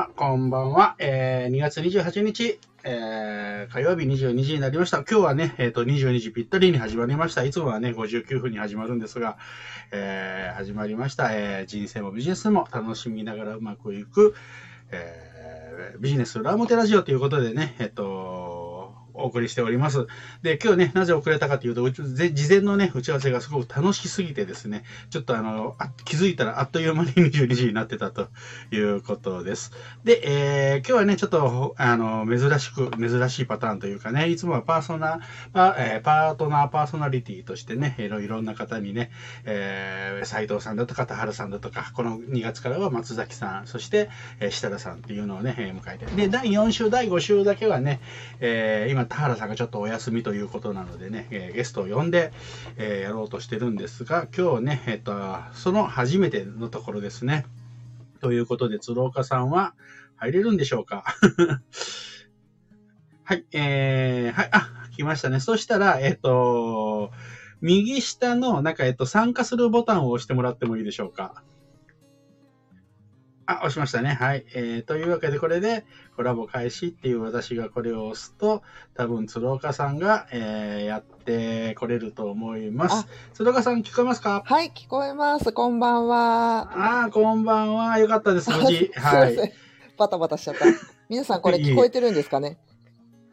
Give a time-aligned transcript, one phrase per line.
[0.00, 0.94] あ、こんばんは。
[1.00, 4.98] えー、2月28日、えー、火曜日22時になりました。
[4.98, 7.42] 今日はね、えっ、と、22時ぴったりに始まりました。
[7.42, 9.38] いつもはね、59分に始まるんですが、
[9.90, 11.32] えー、始まりました。
[11.32, 14.36] えー、人生もビジネスも楽しみながらうまくいく、
[14.92, 18.57] えー、ビジネス裏表ラジオということでね、えっ、と、
[19.18, 20.06] お送りしております。
[20.42, 28.28] で、今日ね、なぜ遅れたかというと、事前のね、打ち合わせがすごく楽しすぎてですね、ちょっとあの、あ気づいたらあっという間に22時になってたと
[28.70, 29.72] いうことです。
[30.04, 35.20] で、えー、今日はね、ちょっと、あの、珍しく、珍しいパターンというかね、いつもはパーソナ、
[35.52, 39.10] パ,、えー、パートナーパーソナリティとしてね、いろいろんな方にね、
[39.44, 46.06] えー、斉藤さんだとか、田原さんだとか、この2月からは松崎さん、そして、えー、設楽さんっていうのをね、迎えて。
[46.06, 48.00] で、第4週、第5週だけはね、
[48.40, 52.32] えー、今、田原さんがちょっとお休みということなのでね、えー、ゲストを呼んで、
[52.76, 55.14] えー、やろうとしてるんですが、今日ね、えっ、と、
[55.52, 57.46] その初めてのところですね。
[58.20, 59.74] ということで、鶴岡さんは
[60.16, 61.04] 入れるんでしょうか？
[63.24, 65.40] はい、えー、はい、あ、来ましたね。
[65.40, 67.10] そしたら、えっ、と、
[67.60, 71.42] 右下の、なんか、えっと、参加するボタンを押してもらってもいいでしょうか？
[73.50, 74.10] あ、押しましたね。
[74.10, 74.44] はい。
[74.54, 78.62] えー、というわけで、これで、コラボ開始っていう私がこれを押すと、
[78.94, 83.06] 多分、鶴岡さんが、えー、やってこれると思います。
[83.32, 84.42] 鶴岡さん、聞こえますか？
[84.44, 85.52] はい、聞こえます。
[85.52, 86.68] こんばんは。
[86.74, 87.98] ああ、こんばんは。
[87.98, 88.92] よかったです、無事。
[88.94, 89.52] はい。
[89.96, 90.66] バタバタしちゃった。
[91.08, 92.58] 皆さん、これ聞こえてるんですかね？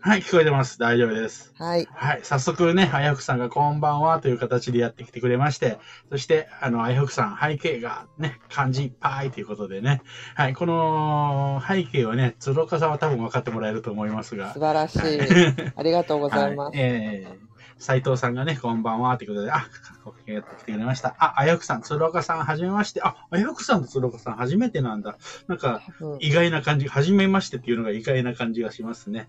[0.06, 0.78] はい、聞こえてます。
[0.78, 1.52] 大丈夫です。
[1.58, 1.88] はい。
[1.92, 2.20] はい。
[2.22, 5.80] 早速ね、あやふくさんがこんばんはという形でやってきてくれまして、
[6.12, 10.04] そして、あの、あやふくさん、背景がね、漢字いっぱいということでね、
[10.36, 14.54] はい、この背景をね、鶴岡さんは多分分かってもらえると思いますが。
[14.54, 15.20] 素晴らしい。
[15.76, 16.78] ありがとうございます。
[16.78, 17.46] はい、えー
[17.78, 19.68] 斉藤さんがね、こんばんは、ということで、あ、
[20.28, 21.16] やってきてくれました。
[21.20, 23.02] あ、あやくさん、鶴岡さん、はじめまして。
[23.04, 25.18] あ、あやくさんと鶴岡さん、初めてなんだ。
[25.48, 25.82] なんか、
[26.20, 29.28] 意外な感じ、はじめましてっていうのが意外な感じがしますね。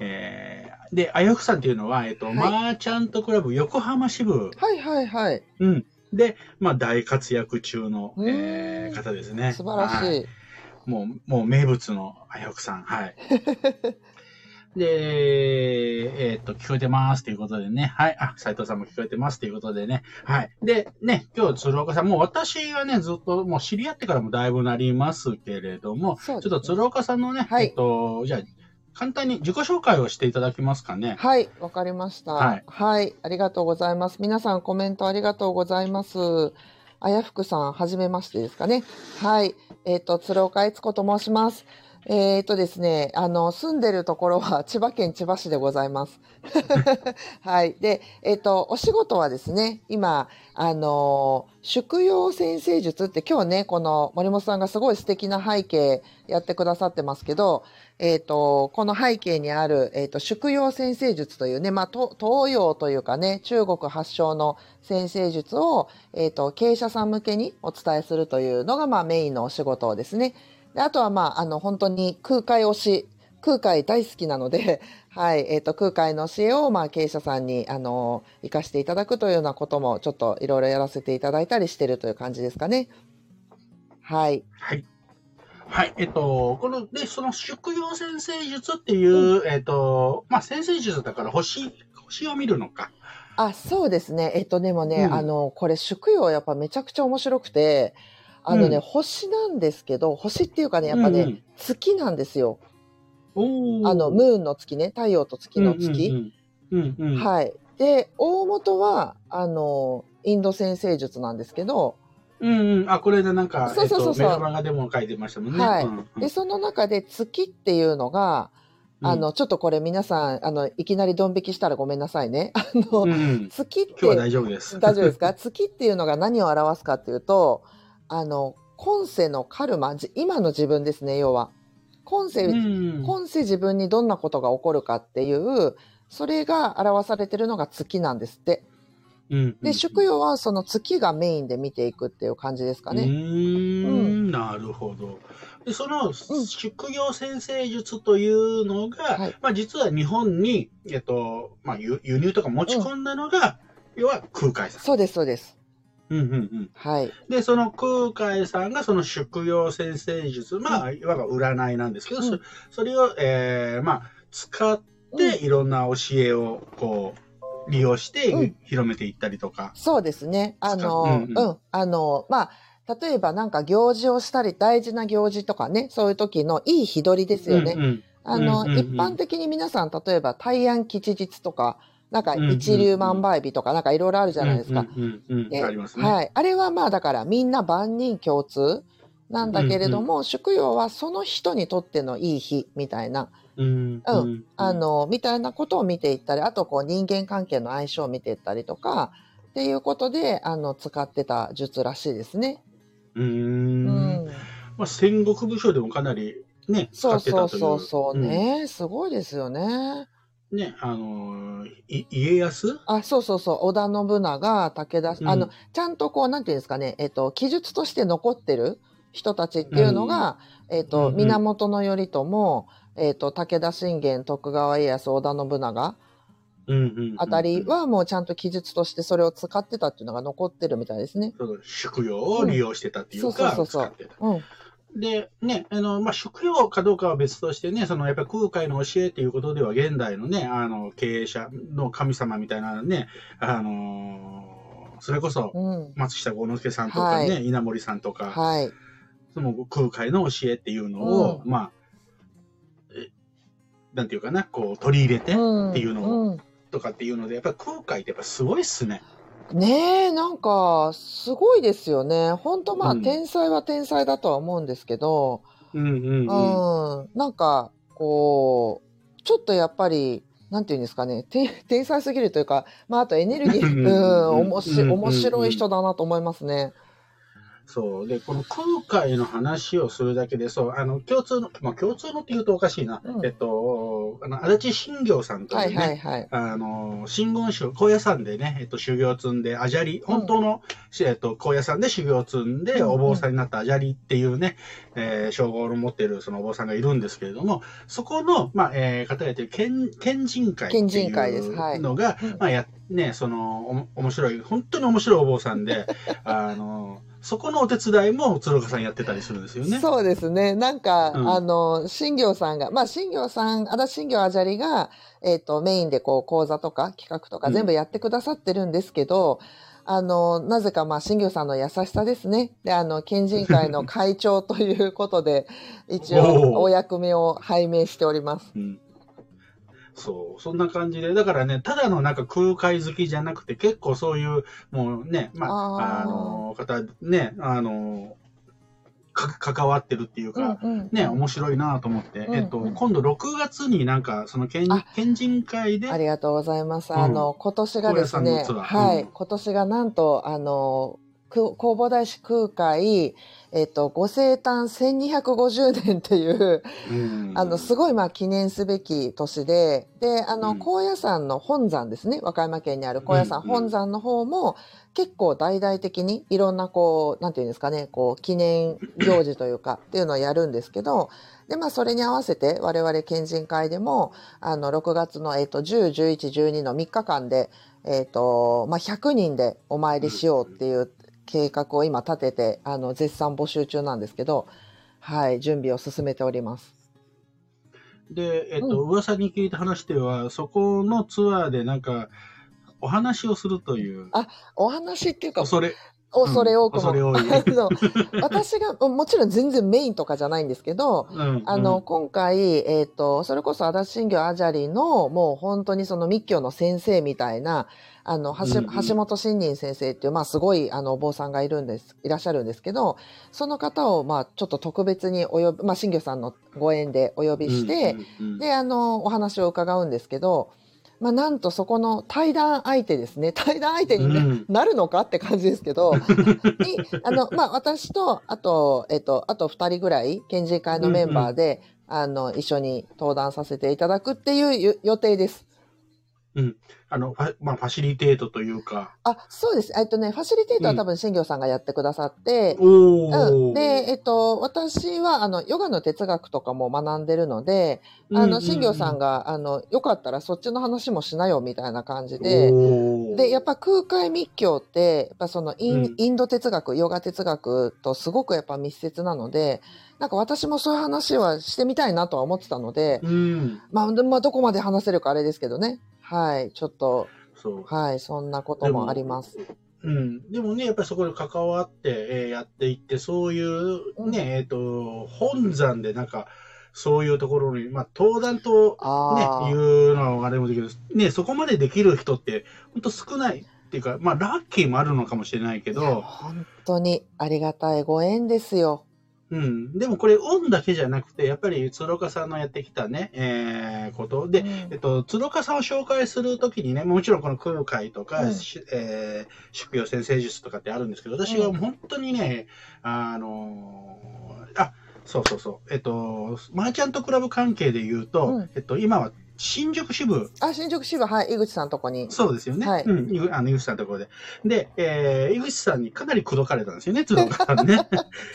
[0.00, 4.50] えー、で、あやふさんっていうのは、えっと、はい、マーチャントクラブ横浜支部。
[4.56, 5.42] はいはいはい。
[5.60, 5.86] うん。
[6.12, 9.52] で、まあ、大活躍中の、えー、方ですね。
[9.52, 10.06] 素晴らしい。
[10.06, 10.26] はい、
[10.86, 12.82] もう、もう名物のあやふさん。
[12.82, 13.14] はい。
[14.76, 17.92] で、えー、っと、聞こえてますということでね。
[17.96, 18.16] はい。
[18.18, 20.02] あ、斉藤さんも聞こえてますということでね。
[20.24, 20.50] はい。
[20.62, 28.40] で、ね、今日、鶴岡さん、もう私はね、ずっと、もう知り合ってからもだいぶなりますけれども、ね、ちょっと鶴岡さんのね、はい、えっと、じゃあ、
[28.98, 31.14] 簡単に自己紹介をしていただけますかね？
[31.20, 32.64] はい、わかりました、はい。
[32.66, 34.16] はい、ありがとうございます。
[34.20, 36.18] 皆さんコメントありがとうございます。
[36.98, 38.82] あやふくさん、はじめましてですかね。
[39.20, 39.54] はい、
[39.84, 41.64] えっ、ー、と、鶴岡悦子と申します。
[42.06, 46.20] えっ、ー、とですね、あの、住んでるところは 千葉県千葉市でございます。
[47.42, 47.74] はい。
[47.80, 57.64] で、えっ、ー、と、お仕事はですね、今、あの、宿用先生術って今日ね、この森本さんがすごい素敵な背景やってくださってますけど、
[57.98, 70.34] えっ、ー、と、この背景にある、えっ、と、宿用先生術というね、まあ、東洋というかね、中国発祥の先生術を、えっ、と、経営者さん向けにお伝えするというのが、まあ、メインのお仕事ですね。
[70.74, 73.08] であとは、まあ、あの、本当に空海推し、
[73.40, 74.80] 空海大好きなので、
[75.10, 82.88] はい、えっ、と、空海の教えを、まあ、経営者さんに、あの、活かしていただくというようなことも、ちょっといろいろやらせていただいたりしてるという感じですかね。
[84.02, 84.44] はい。
[84.60, 84.84] はい。
[85.66, 91.70] はい、えっと、この、で、その宿用先生術っていう、うん、えっと、まあ、先生術だから星、
[92.06, 92.90] 星を見るのか。
[93.36, 94.32] あ、そうですね。
[94.34, 97.94] えっと、でもね、うん、あの、これ、宿用やっぱめちゃくちゃ面白くて、
[98.48, 102.60] あのね、うん、星なんですけど、星っていうかね、やっぱね、うん月なんですよ。
[103.34, 103.40] あ
[103.94, 106.32] の、ムーンの月ね、太陽と月の月。
[106.70, 107.52] はい。
[107.78, 111.96] で、大元は、あの、インド先生術なんですけど、
[112.40, 112.90] うんうん。
[112.90, 115.64] あ、これでなんか、そうそうそうそう、えっと、メルマガでも書いてましたもんね。
[115.64, 115.84] はい。
[115.84, 118.50] うんうん、で、その中で月っていうのが、
[119.00, 122.52] あの、うん、ちょっとこれ皆さん、あの、いきなりドン引きしたらごめんなさいね。
[122.54, 123.90] あの、うん、月って。
[124.00, 124.78] 今日は大丈夫です。
[124.78, 125.34] 大丈夫ですか？
[125.34, 127.62] 月っていうのが何を表すかっていうと、
[128.08, 131.50] あの、今世のカルマ、今の自分ですね、要は。
[132.04, 135.76] 今世、うん、今世自分にどんなことが起こるかっていう、
[136.08, 138.64] それが表されてるのが月なんですって。
[139.62, 143.02] で、宿用はその月がメインで見ていくっていう感じですかね。
[143.02, 145.18] うん、なるほど。
[145.66, 153.58] で、その宿用先生術というのが、うん、まあ実は日本に、えっと、まあ輸入とか持ち込んだのが、
[153.96, 154.80] うん、要は空海さん。
[154.80, 155.57] そうです、そうです。
[156.10, 156.70] うんうんうん。
[156.74, 157.12] はい。
[157.28, 162.40] で、その空海さんがその宿用先生術、まあ、いわば占いなんですけど、うん、
[162.70, 164.80] それを、えー、まあ、使っ
[165.16, 167.14] ていろんな教えを、こ
[167.66, 169.72] う、利用して広めていったりとか。
[169.74, 170.56] そうですね。
[170.60, 177.74] あの、うん、うん、あの、まあ、例えばなんか行事をしたり、大事な行事とかね、そういう時のいい日取りですよね。
[177.76, 181.78] うんうんあの、うんうんうん一般的に皆さん、例えば大安吉日とか、
[182.10, 184.86] なんか一粒万倍日とか、なんかいろいろあるじゃないですか。
[185.96, 186.30] はい。
[186.32, 188.82] あれはまあだからみんな万人共通
[189.30, 199.10] なんだけれども、祝陽はその人にとってのいい日みたいな、うんうんあ、の、みたいなことを見ていったり、あとこう人間関係の相性を見ていったりとか、
[199.50, 202.62] っていうことで、あの、使ってた術らしいですね。
[203.14, 204.26] うんん。
[204.76, 206.36] まあ、戦国武将でもかなり
[206.68, 207.48] ね、使そうそう。
[207.48, 210.08] そうそうね、すごいですよね。
[210.52, 212.80] うんね、あのー、い家康？
[212.86, 215.28] あ、そうそうそう、織田信長、武田、うん。
[215.28, 218.78] あの、ちゃんとこう、なんていうんですかね、えっと、記述として残ってる
[219.12, 220.38] 人たちっていうのが、
[220.70, 221.16] えっと、うんうん。
[221.16, 222.66] 源頼朝、
[222.96, 225.96] えっと、武田信玄、徳川家康、織田信長
[226.66, 231.32] うんうんうんあたりはもうちゃんと記述としてそれを使ってたっていうのが残ってるみたいですね。
[231.38, 234.34] その食用を利用してたっていううんそうか、そうそうそう。
[234.34, 234.44] うん。
[234.96, 243.08] で、ね、あの、まあ、食用かどうかは別としてね、その、やっぱり空海の教えっていうことでは、現代のね、あの、経営者の神様みたいなね、
[243.38, 244.58] あのー
[245.00, 245.92] それこそ、うん。
[245.94, 248.70] 松下幸之助さんとかね、は稲森さんとか、はい。
[249.34, 251.72] その空海の教えっていうのを、うまあ、
[252.90, 253.08] え
[253.94, 256.38] なんていうかな、こう、取り入れて、うんっていうのをうん
[256.70, 259.02] とかっていうので、やっぱり空海ってやっぱすごいっすね。
[259.52, 262.32] ねえ、なんか、すごいですよね。
[262.32, 265.42] 本当まあ、うん天才は天才だとは思うんですけど、
[265.74, 267.00] うんうんうん。
[267.00, 268.82] うん、なんか、こ
[269.18, 276.72] う、ちょっとやっぱり、なんていうんですかね、て天才すぎるというか、まあ、あとエネルギー、うんうん、おもしうん面白い人だなと思いますね。
[277.68, 278.08] そう。
[278.08, 283.02] で、この空海の話をするだけで、そう、あの、共通の、まあ、共通のって言うとおかしいな。
[283.04, 286.28] うんえっと、あの、足立信行さんとはいいうね、はいはい。
[286.30, 290.62] あの、真言宗、高野山でね、えっと、修行を積んで、アジャリ、本当の、
[291.02, 294.56] えっと、高野山で修行を積んで、うんうんお坊さんになったアジャリっていうね、
[294.94, 305.86] えー、称号を持っているそのお坊さんがいるんですけれども、そこの、まあ、えー、方がやってる、賢、賢人会って賢人会ですはいいうのが、うんまあ、や、ね、その、お、面白い、本当に面白いお坊さんで、
[306.24, 309.80] あの、そこのお手伝いも鶴岡さんやってたりするんですよね。
[309.80, 310.54] そうですね。
[310.54, 314.90] なんか、うんあの、新行さんが、まあ、新行さん、足立新行あじゃりが、
[315.22, 319.40] えっ、と、メインでこう、講座とか企画とかうん全部やってくださってるんですけど、
[319.84, 322.52] あの、なぜかまあ、新行さんの優しさですね。
[322.62, 325.46] で、あの、県人会の会長ということで、
[325.88, 328.52] 一応、お役目を拝命しております。
[328.54, 328.78] うん
[329.98, 338.16] そう、そんな感じで、だからね、ただのなんか空海好きじゃなくて、結構そういう、もうね、まあ、あの、方、ね、あの、
[339.12, 340.88] か関わってるっていうか、うんうん。
[340.92, 345.90] ね、面白いなと思って、うんえっと、うん今度6月になんか、その県あ、県人会で。
[345.90, 346.92] あ、りがとうございます。
[346.92, 346.98] うん。
[347.00, 353.14] あの、今年がですね、はい、うん今年がなんと、あの、く弘法大師空海、
[353.52, 357.32] えっと、ご生誕1250年っていう、うん。
[357.34, 360.58] あの、すごい、まあ、記念すべき年で、で、あの、うん。
[360.58, 364.56] 高野山の本山ですね、和歌山県にある高野山本山の方も、
[364.92, 371.08] 結構大々的にいろんな、こう、なんていうんですかね、こう、記念行事というか、っていうのをやるんですけど、
[371.48, 377.48] で、まあ、それに合わせて、我々県人会でも、あの、6月の、えっと、10、11、12の3日間で、
[377.84, 380.90] えっと、まあ、100人でお参りしようっていう
[381.28, 384.48] 計画を今立てて、あの、絶賛募集中なんですけど、
[384.98, 386.74] はい、準備を進めております。
[388.10, 392.08] で、えっと、噂に聞いた話では、そこのツアーでなんか、
[392.80, 395.74] お話をするという、あお話っていうか、恐れ、
[396.10, 396.80] 恐れ多くも。
[396.80, 397.20] 恐れ多い。
[397.20, 397.68] あの
[398.22, 402.38] 私が、もちろん全然メインとかじゃないんですけど、うんあの、、今回、
[402.68, 407.66] えっ、と、それこそ足立新行アジャリの、もう本当にその密教の先生みたいな、
[408.04, 408.86] あの、橋,、うんうん。
[408.88, 412.96] 橋本真人先生っていう、まあすごい、あの、お坊さんがいるんです、いらっしゃるんですけど、
[413.30, 418.38] その方を、まあちょっと特別にお呼び、まあ新行さんのご縁でお呼びして、うんうんうん。
[418.38, 420.48] で、あの、お話を伺うんですけど、
[421.00, 423.32] まあ、なんとそこの対談相手ですね。
[423.34, 424.08] 対談相手に
[424.48, 425.94] な,、うんるのかって感じですけど、
[426.60, 435.46] に、あの、まあ、私と、あと、えっと、あと二人ぐらい、県人会のメンバーで、あの、一緒に登壇させていただくっていうゆ予定です。
[436.90, 439.72] あの、ファまあ、ファシリテートというか、あ、そうです。
[439.76, 447.82] えっとね、ファシリテートは多分新行さんがやってくださって、おうん、で、えっと、私は、あの、ヨガの哲学とかも学んでるので、
[448.14, 452.52] あの、新行さんが、が、あの、よかったらそっちの話もしなよ、みたいな感じで、
[453.16, 455.94] で、やっぱ空海密教って、やっぱそのイン,、うん。
[455.96, 459.62] インド哲学、ヨガ哲学とすごくやっぱ密接なので、
[459.98, 465.80] なんか私もそういう話はしてみたいなとは思ってたので、うん、まあ、でまあ、どこまで話せるかあれですけどね。
[466.10, 467.06] はい、ちょっと。
[467.66, 469.36] はい、そんなこともあります。
[469.82, 470.32] うん。
[470.32, 476.26] でもね、やっぱりそこで関わって、えーやっていって、そういうね、えっ、と、本山でなんか、
[476.72, 478.78] そういうところに、まあ、登壇と
[479.16, 479.50] ね。
[479.50, 480.70] いうのはあれもできる。
[480.94, 488.86] ね、そこまでできる人って、本当少ないっていうか、まあ、ラッキーもあるのかもしれないけど、本当にありがたいご縁ですよ。
[489.30, 489.78] うん。
[489.78, 494.28] でもこれ、運だけじゃなくて、やっぱり鶴岡さんのやってきたね、えーこと。
[494.28, 494.46] で、うん。
[494.46, 498.34] えっと、鶴岡さんを紹介するときにね、もちろんこの空海とか、うん。
[498.34, 502.46] しえー、宿業先生術とかってあるんですけど、私は本当にね、
[502.82, 504.72] あのーあ、
[505.04, 508.50] そうそうそう、えっと、マーチャントクラブ関係で言うと、うん。
[508.54, 512.10] えっと、今は新宿支部、あ、新宿支部、はい、井口さんとこに。
[512.10, 512.66] そうですよね。
[512.66, 514.08] はいうん、あの井口さんのところで。
[514.44, 517.88] で、えー、井口さんにかなり口説かれたんですよね、 鶴岡さんね。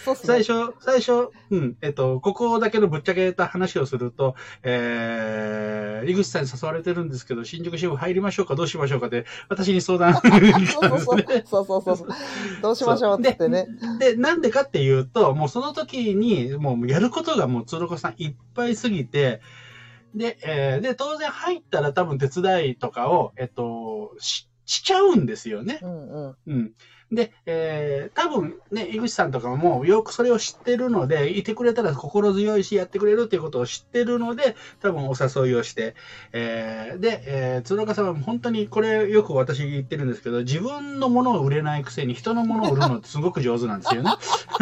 [0.05, 0.27] そうっすね。
[0.27, 11.43] 最初、最初、うん、えっと、ここだけのぶっちゃけた話をすると、えー、井口さんに誘われてるんですけど、新宿支部入りましょうか、どうしましょうかって、私に相談 そうそうそう。
[11.45, 12.07] そうそうそうそう。
[12.61, 13.67] どうしましょうって言ってね。
[13.99, 19.41] で、なんでかっていうと、もうその時に、もうやることがもう鶴子さんいっぱいすぎて、
[20.13, 25.79] で、えーで、当然入ったら多分手伝いとかを、えっと、し、しちゃうんですよね。
[25.81, 26.35] うんうん。
[26.47, 26.73] うん。
[27.13, 35.95] で、えー、多分ね、井口さんとかもよくそれを知ってるので、いてくれたら心強いし、やってくれるっていうことを知ってるので、多分お誘いをして、
[36.31, 44.11] えー、で、えー、鶴岡さんは本当にこれよく私言ってるんですけど、自分のものを売れないくせに人のものを売るのってすごく上手なんですよね。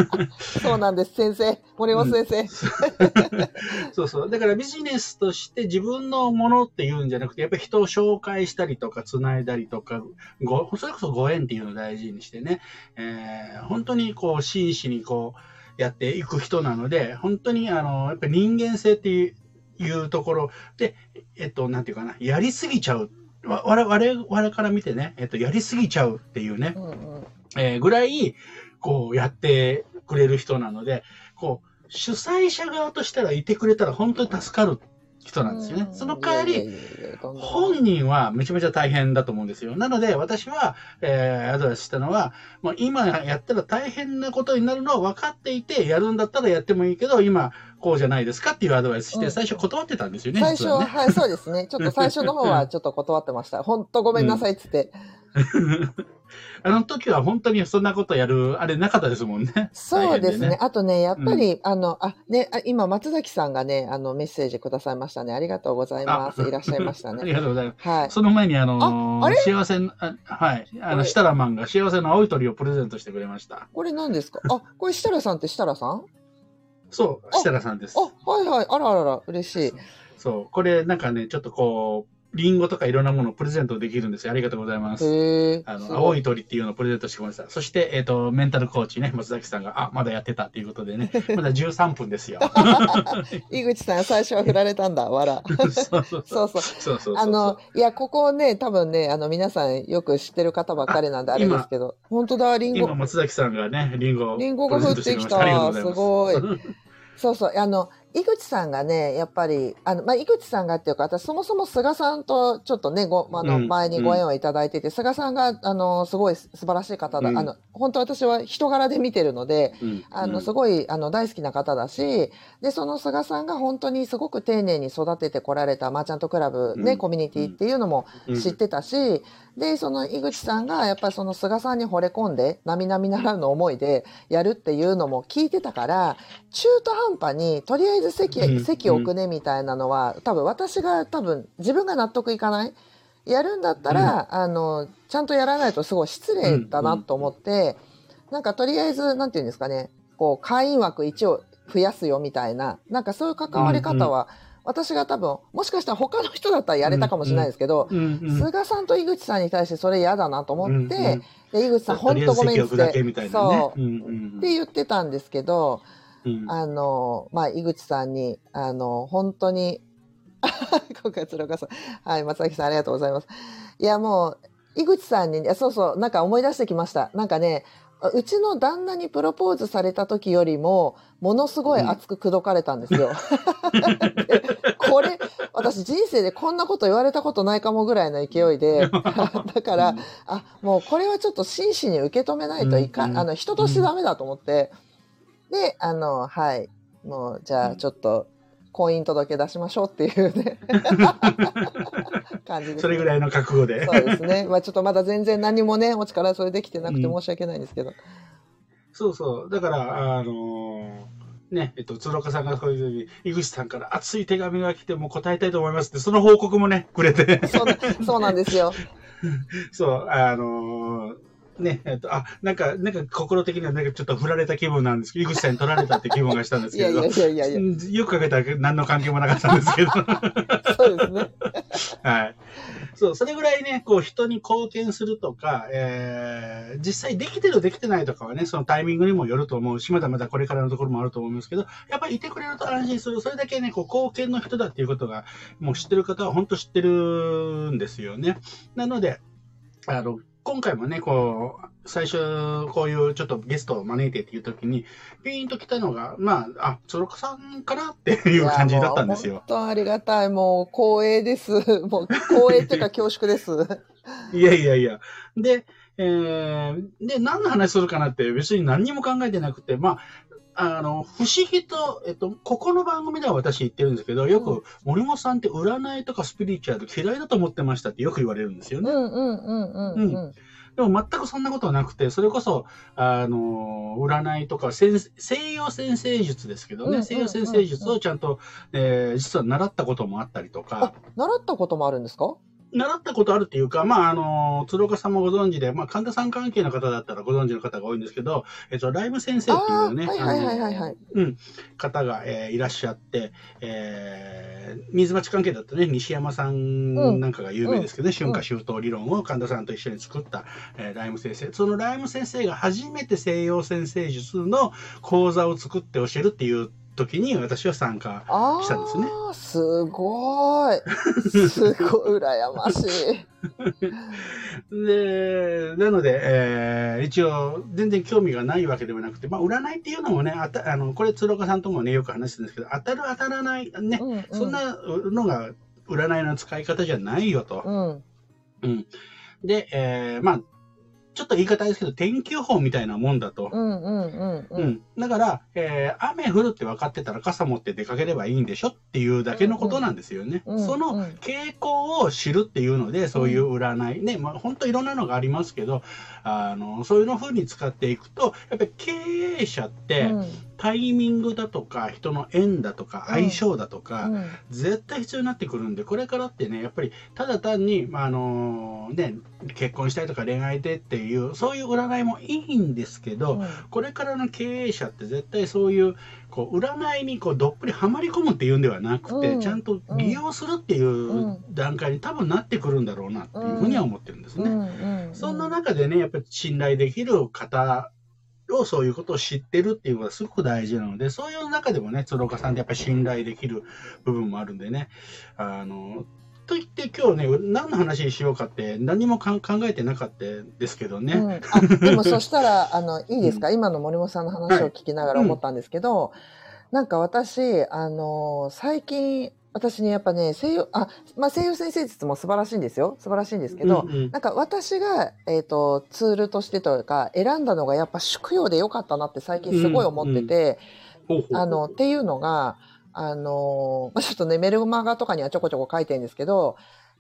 [0.62, 1.58] そうなんです、先生。
[1.78, 2.48] 森本先生。
[3.94, 4.30] そうそう。
[4.30, 10.04] だからビジネスとして自分のものっていうんじゃなくて、やっぱり人を紹介したりとか、繋いだりとか、
[10.42, 12.62] ご、それこそご縁っていうのを大事にしてね、
[12.96, 15.34] えー本当にこう、真摯にこ
[15.78, 19.36] う、やっていく人なので、本当にあの、やっぱり人間性っていう、
[19.80, 20.96] いうところで、
[21.36, 23.10] えっと、なんていうかな、やりすぎちゃう。
[23.44, 27.28] わ我々我々から見てね、えっと、やりすぎちゃうっていうね、うんうん。
[27.58, 28.36] えーぐらい、
[28.80, 31.04] こう、やってくれる人なので、
[31.36, 34.80] こう、主催者側としたらいてくれたら本当に助かる
[35.24, 35.88] 人なんですよね。
[35.92, 36.70] その代わり、
[37.22, 39.76] 本人はめちゃめちゃ大変だと思うんですよ。
[39.76, 50.86] なので、私は、えーアドバイスしたのは、もう今やったら大変なことになるのは分かっていて、やるんだったらやってもいいけど、今、こうじゃないですかっていうアドバイスして、うん最初断ってたんですよね、最初は、ね。
[50.86, 51.68] はい、そうですね。
[51.68, 53.62] ちょっと最初の方はちょっと断ってました。
[53.64, 54.92] 本当ごめんなさいっつって。
[56.64, 59.70] あの時は本当にそんなことやる、あれなかったですもんね。
[59.74, 60.48] そうですね。
[60.48, 65.34] 大変あとね、やっぱり、あの、あ、ね、あ今、松崎さんがね、あの、メッセージくださいましたね。
[65.34, 66.42] ありがとうございます。
[66.44, 67.34] あいらっしゃいました ありね。
[67.34, 67.88] がとうございます。
[67.88, 68.12] はい。
[68.12, 70.68] その前に、あのー幸せの、あはい。
[70.82, 71.06] あの、これ？
[71.06, 73.68] シタラマンが幸せの青い鳥をプレゼントしてくれました。
[73.74, 74.40] これ何ですか？
[74.50, 76.04] あ、これ設楽さんって設楽さん？
[76.90, 77.96] そう、あシタラさんです。
[77.98, 78.66] あ、はいはい。
[78.70, 79.74] あらあらら、嬉しい。
[80.18, 84.32] そう、これなんかね、ちょっとこう、リンゴとかいろんなものをプレゼントできるんですよ。
[84.32, 85.64] ありがとうございます。
[85.66, 87.50] あの、青い鳥っていうのをプレゼントしてくれました。
[87.50, 92.40] そして、えっ、と、メンタルコーチね、松崎さんが、あ、まだやってたっていうことでね、 まだ13分ですよ。
[93.52, 95.44] 井口さん、最初は振られたんだ、わら。
[95.84, 97.18] そうそうそう。
[97.18, 105.84] あの、いや、ここね、多分ね、あの、皆さんよく知ってる方ばっかりなんで、あれですけど、本当だ、リンゴ今、、松崎さんがね、リンゴをリンゴが降ってきプレゼントしてくれましたす。
[105.94, 106.36] ごい。
[107.18, 117.30] そうそう、あの、井口さんがね、やっぱり、あの、まあ、井口さんがっていうか、私そもそも菅さんとちょっとね、ご、あの、うん前にご縁をいただいてて、菅さんが、あの、すごい素晴らしい方だ。
[117.30, 117.38] うん。
[117.38, 120.04] あの、本当私は人柄で見てるので、うん。
[120.10, 120.42] あの、うん。
[120.42, 126.98] すごい、あの、大好きな方だし、で、その菅さんが本当にすごく丁寧に育ててこられたマーチャントクラブね、うん。
[126.98, 128.06] コミュニティっていうのも
[128.42, 129.24] 知ってたし、
[129.58, 136.18] で、その井口さんがやっぱりその菅さんに惚れ込んで、並々ならぬ思いでやるっていうのも聞いてたから、
[136.52, 138.64] 中途半端に、とりあえず席、うん。
[138.64, 142.74] 席置くねみたいなのは、多分私が多分自分が納得いかない。
[143.26, 147.78] やるんだったら、あの、ちゃんとやらないとすごい失礼だなと思って、
[148.32, 154.28] なんかとりあえず、なんていうんですかね、こう、会員枠1を増やすよみたいな、なんかそういう関わり方は、
[154.64, 158.38] 私が多分、もしかしたら他の人だったらやれたかもしれないですけど、うんうん。
[158.38, 161.24] 菅さんと井口さんに対してそれ嫌だなと思って、うんうん。
[161.52, 163.30] で井口さん、と本当ごめんってね。
[163.32, 164.38] そう、うんうん。
[164.38, 165.82] って言ってたんですけど、
[166.26, 169.82] うんあの、まあ、井口さんに、あの、本当に、
[171.02, 171.70] 今回、鶴岡さん。
[172.10, 173.28] はい、松崎さん、ありがとうございます。
[173.80, 174.38] いや、もう、
[174.76, 177.12] 井口さんに、そうそう、なんか思い出してきました。
[177.14, 177.66] なんかね、
[178.14, 183.12] うちの旦那にプロポーズされた時よりも、ものすごい熱く口説かれたんですよ。
[184.28, 184.42] で
[184.90, 185.20] これ、
[185.54, 194.72] 私人生でこんなこと言われたことないかもぐらいの勢いで、だから、あ、もうこれはちょっと真摯に受け止めないといかん、うんあの、人としてダメだと思って、
[195.52, 196.70] で、あの、はい。
[197.06, 198.28] もう、じゃあ、ちょっと、
[198.72, 200.58] 婚姻届出しましょうっていうね
[202.48, 203.86] 感じでそれぐらいの覚悟で。
[203.86, 204.48] そうですね。
[204.48, 207.90] まあちょっとまだ全然何もね、お力それできてなくて申し訳ないんですけど。
[207.90, 207.96] うん、
[208.94, 209.50] そうそう。
[209.50, 217.46] だから、あのー、ね、えっと、鶴岡さんがこういうふうに、井口さんから熱い手紙が来ても答えたいと思いますって、その報告もね、くれて。
[217.48, 218.72] そうそうなんですよ。
[219.74, 229.92] そう、あのーね、えっと、あ、なんか、なんか心的にはなんかちょっと振られた気分なんですけど、井口さんに取られたって気分がしたんですけど、いやいやいやいやよくかけたら何の関係もなかったんですけど。
[230.78, 231.32] そうですね。
[232.04, 232.36] はい。
[232.96, 243.22] そう、それぐらいね、こう人に貢献するとか、えー、実際できてるできてないとかはね、そのタイミングにもよると思うし、まだまだこれからのところもあると思いますけど、やっぱりいてくれると安心する。
[243.22, 245.26] それだけね、こう貢献の人だっていうことが、
[245.60, 248.38] もう知ってる方は本当知ってるんですよね。
[248.76, 249.20] なので、
[249.88, 254.86] あの、今回もね、こう、最初、こういうちょっとゲストを招いてっていう時に、
[255.24, 259.36] ピーンと来たのが、まあ、あ、鶴岡さんかなっていう感じだったんですよ。
[259.36, 260.30] 本当ありがたい。
[260.30, 261.52] もう光栄です。
[261.88, 263.52] もう光栄っていうか恐縮です。
[264.34, 265.00] いやいやいや。
[265.36, 265.66] で、
[265.98, 270.00] えー、で、何の話するかなって別に何にも考えてなくて、まあ、
[270.56, 278.92] あの、不思議と、えっと、ここの番組では私言ってるんですけど、よく、森本さんって占いとかスピリチュアル嫌いだと思ってましたってよく言われるんですよね。
[278.92, 280.34] うんうんうんうん、うん、うん。
[280.76, 282.66] でも全くそんなことはなくて、それこそ、
[282.96, 284.94] あの、占いとか、西
[285.54, 288.40] 洋先生術ですけどね、西洋先生術をちゃんと、
[288.72, 290.94] えー、実は習ったこともあったりとか。
[291.18, 292.36] 習ったこともあるんですか？
[292.74, 301.38] 習ったことあるっていうか、まあ、あの、鶴岡さんもご存知で、まあ、神田さん関係の方だったらご存知の方が多いんですけど、えっと、ライブ先生っていうね、はいはいはいはい、はい、うん、
[301.78, 310.46] 方が、えー、いらっしゃって、えー、水町関係だとね、西山さんなんかが有名ですけどね、春夏秋冬理論を神田さんと一緒に作った、
[310.78, 311.52] えー、ライム先生。
[311.52, 318.24] そのライム先生が初めて西洋先生術の講座を作って教えるっていう時に私は参加
[318.62, 319.08] したんですね。
[319.34, 320.78] すごい。
[321.50, 322.82] すごい羨まし
[324.72, 324.86] い。
[324.86, 334.76] で、なので、えー、一応、全然興味がないわけではなくて、まあ、占いっていうのもね、あたあのこれ、鶴岡さんともね、よく話してるんですけど、当たる当たらない、ね、うんうん、そんな
[335.12, 335.52] のが
[335.88, 337.64] 占いの使い方じゃないよと。
[337.66, 338.04] うん。
[338.64, 338.86] うん、
[339.44, 340.42] で、えー、まあ、
[341.14, 343.50] ちょっと言い方ですけど、天気予報みたいなもんだと。
[343.52, 344.64] うんうんうんうん。
[344.64, 350.44] うん、だから、えー、雨降るって分かってたら傘持って出かければいいんでしょっていうだけのことなんですよね。
[350.46, 355.84] うんうん、その傾向を知るっていうので、そういう占い、ね、まあ本当いろんなのがありますけど、
[356.24, 358.92] あの、そういうの風に使っていくと、やっぱり経
[359.42, 369.16] 営者って、うんタイミングだとか人の縁だとか相性だとか、うん、絶対必要になってくるんでこれからってねやっぱりただ単に、まあ、あのね、
[369.56, 375.96] 結婚したいとか恋愛でっていうそういう占いもいいんですけど、うん、これからの経営者って絶対そういう
[376.30, 385.10] こう占いにこうどっぷりはまり込むっていうんではなくて、うん、ちゃんと利用するっていう段階に多分なってくるんだろうなっていうふうには思ってるんですね。
[385.14, 387.92] そんな中でねやっぱり信頼できる方
[388.52, 393.64] をそういうことを知ってるっていうことがすごく大事なので、そういう中でもね、鶴岡さんってやっぱり信頼できる
[394.04, 394.90] 部分もあるんでね、
[395.38, 396.06] あの、
[396.52, 400.26] と言って今日ね、何の話にしようかって何も考えてなかった
[400.60, 401.14] ですけどね。
[401.14, 401.40] うん、あ
[401.80, 406.12] でもそしたら、 あの、いいですか、うん、今の森本さんの話を聞きながら思ったんですけど、はい。
[406.72, 410.88] うん、なんか私、あの、最近、私ね、やっぱね、西洋、あ、
[411.18, 412.96] まあ、西洋先生術も素晴らしいんですよ。
[413.00, 420.60] 素晴らしいんですけど、うんうん、なんか私が、えっ、ー、と、ツールとしてというか、選んだのがやっぱ宿用でよかったなって最近すごい思ってて、
[421.10, 422.58] うんうん、あの、っていうのが、
[422.94, 426.56] あの、まあ、ちょっとね、メルマガとかにはちょこちょこ書いてるんですけど、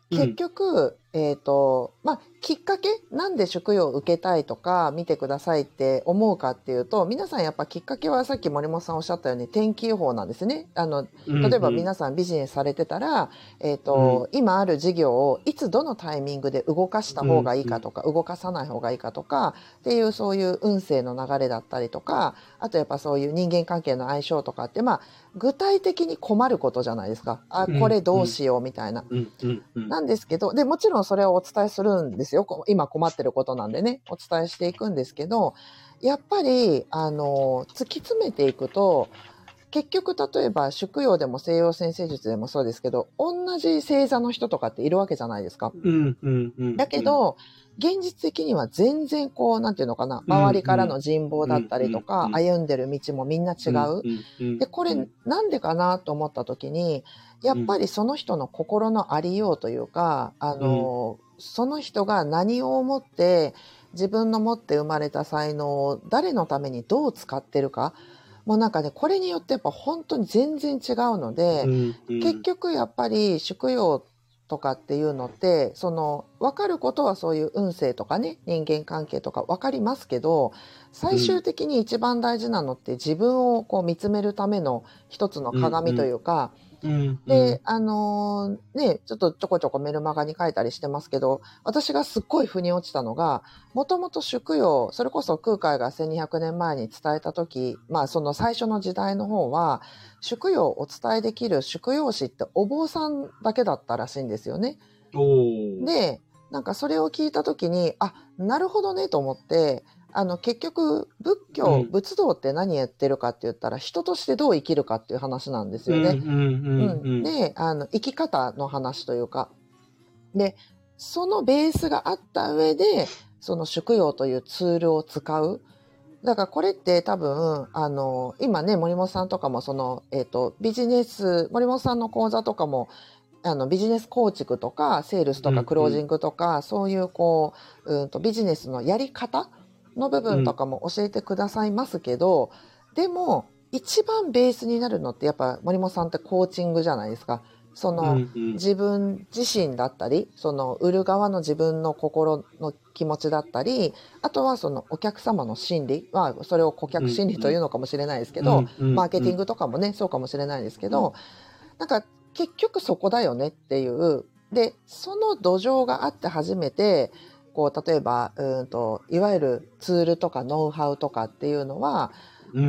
[0.10, 10.68] 結局、うん、えっ、ー、と、まあ、きっかけなんで食用を受けたいとか見てくださいって思うかっていうと皆さんやっぱきっかけはさっき森本さんおっしゃったように天気予報なんですね。
[10.74, 13.30] あの例えば皆さんビジネスされてたら、うん、
[13.70, 25.02] えーと、うん、今ある事業をいつどのタイミングで動かした方がいいかとか、動かさない方がいいかとかっていうそういう運勢の流れだったりとかあとやっぱそういう人間関係の相性とかってまあ
[25.36, 27.42] 具体的に困ることじゃないですか。
[27.50, 29.06] あこれどうしようみたいな。
[29.76, 32.46] なんですけどでもちろんそれをお伝えするんですよ。
[32.68, 35.54] 今困ってることなんでね、お伝えしていくんですけど、
[36.02, 39.10] やっぱり、あの、突き詰めていくと、
[39.72, 45.72] 結局、例えば、宿用でも西洋先生術でもそうですけど、同じ星座の人とかっているわけじゃないですか。
[45.74, 47.38] うんうんうん、だけど、
[47.78, 54.58] 現実的には全然こう、なんていうのかな、周りからの人望だったりとか、歩んでる道もみんな違う。
[54.60, 57.06] で、これなんでかなと思った時に、
[57.42, 63.56] やっぱりその人の心のありようというか、あの、その人が何を思って
[63.94, 67.94] 自分の持って生まれた才能を誰のためにどう使ってるか
[68.46, 72.20] もうなんかね、これによってやっぱ本当に全然違うので、うんうん。
[72.22, 74.04] 結局やっぱり宿用
[74.48, 80.52] とかっていうのってその分かることはそういう運勢とかね人間関係とか分かりますけど
[80.92, 86.71] 最終的に一番大事なのって自分をこう見つめるための一つの鏡というか、うん
[87.28, 99.82] で、あのーね、ちょっとちょこちょこメルマガに書いたりしてますけど、私がすっごい腑に落ちたのが、もともと宿用、それこそ空海が1200年前に伝えた時、まあその最初の時代の方は、
[100.22, 104.78] 宿用をお伝えできる宿用師ってお坊さんだけだったらしいんですよね。
[105.86, 111.92] で、なんかそれを聞いた時に、あ、なるほどねと思って、あの結局仏教、うん。
[111.92, 116.10] 仏道って何やってるかって言ったら人としてどう生きるかっていう話なんですよね。
[116.10, 117.24] うんうんうんうん。
[117.24, 119.50] であの生き方の話というか。
[120.36, 120.56] で
[120.98, 123.08] そのベースがあった上で
[123.40, 125.62] その宿用というツールを使う。
[126.24, 132.90] だからこれって多分あの今ね森本さんとかもその、えー、とビジネス森本さんの講座とかも
[133.42, 135.64] あのビジネス構築とかセールスとうんうん。
[135.64, 137.54] かクロージングとか、そういうこ
[137.86, 139.50] ううんとビジネスのやり方
[140.02, 142.52] の部分とかも教えてくださいますけど、
[142.96, 147.42] でも一番ベースになるのってやっぱ森本さんってコーチングじゃないですか。
[147.74, 148.54] その、うんうん。
[148.54, 161.14] 自分自身だったりその売る側の自分の心の気持ちだったりあとはそのお客様の心理、まあ、それを顧客心理というのかもしれないですけど、うんうんマーケティングとかもねそうかもしれないですけど、
[161.80, 164.26] なんか結局そこだよねっていう。
[164.52, 167.14] でその土壌があって初めて
[167.54, 172.12] こう例えばうんといわゆるツールとかノウハウとかっていうのは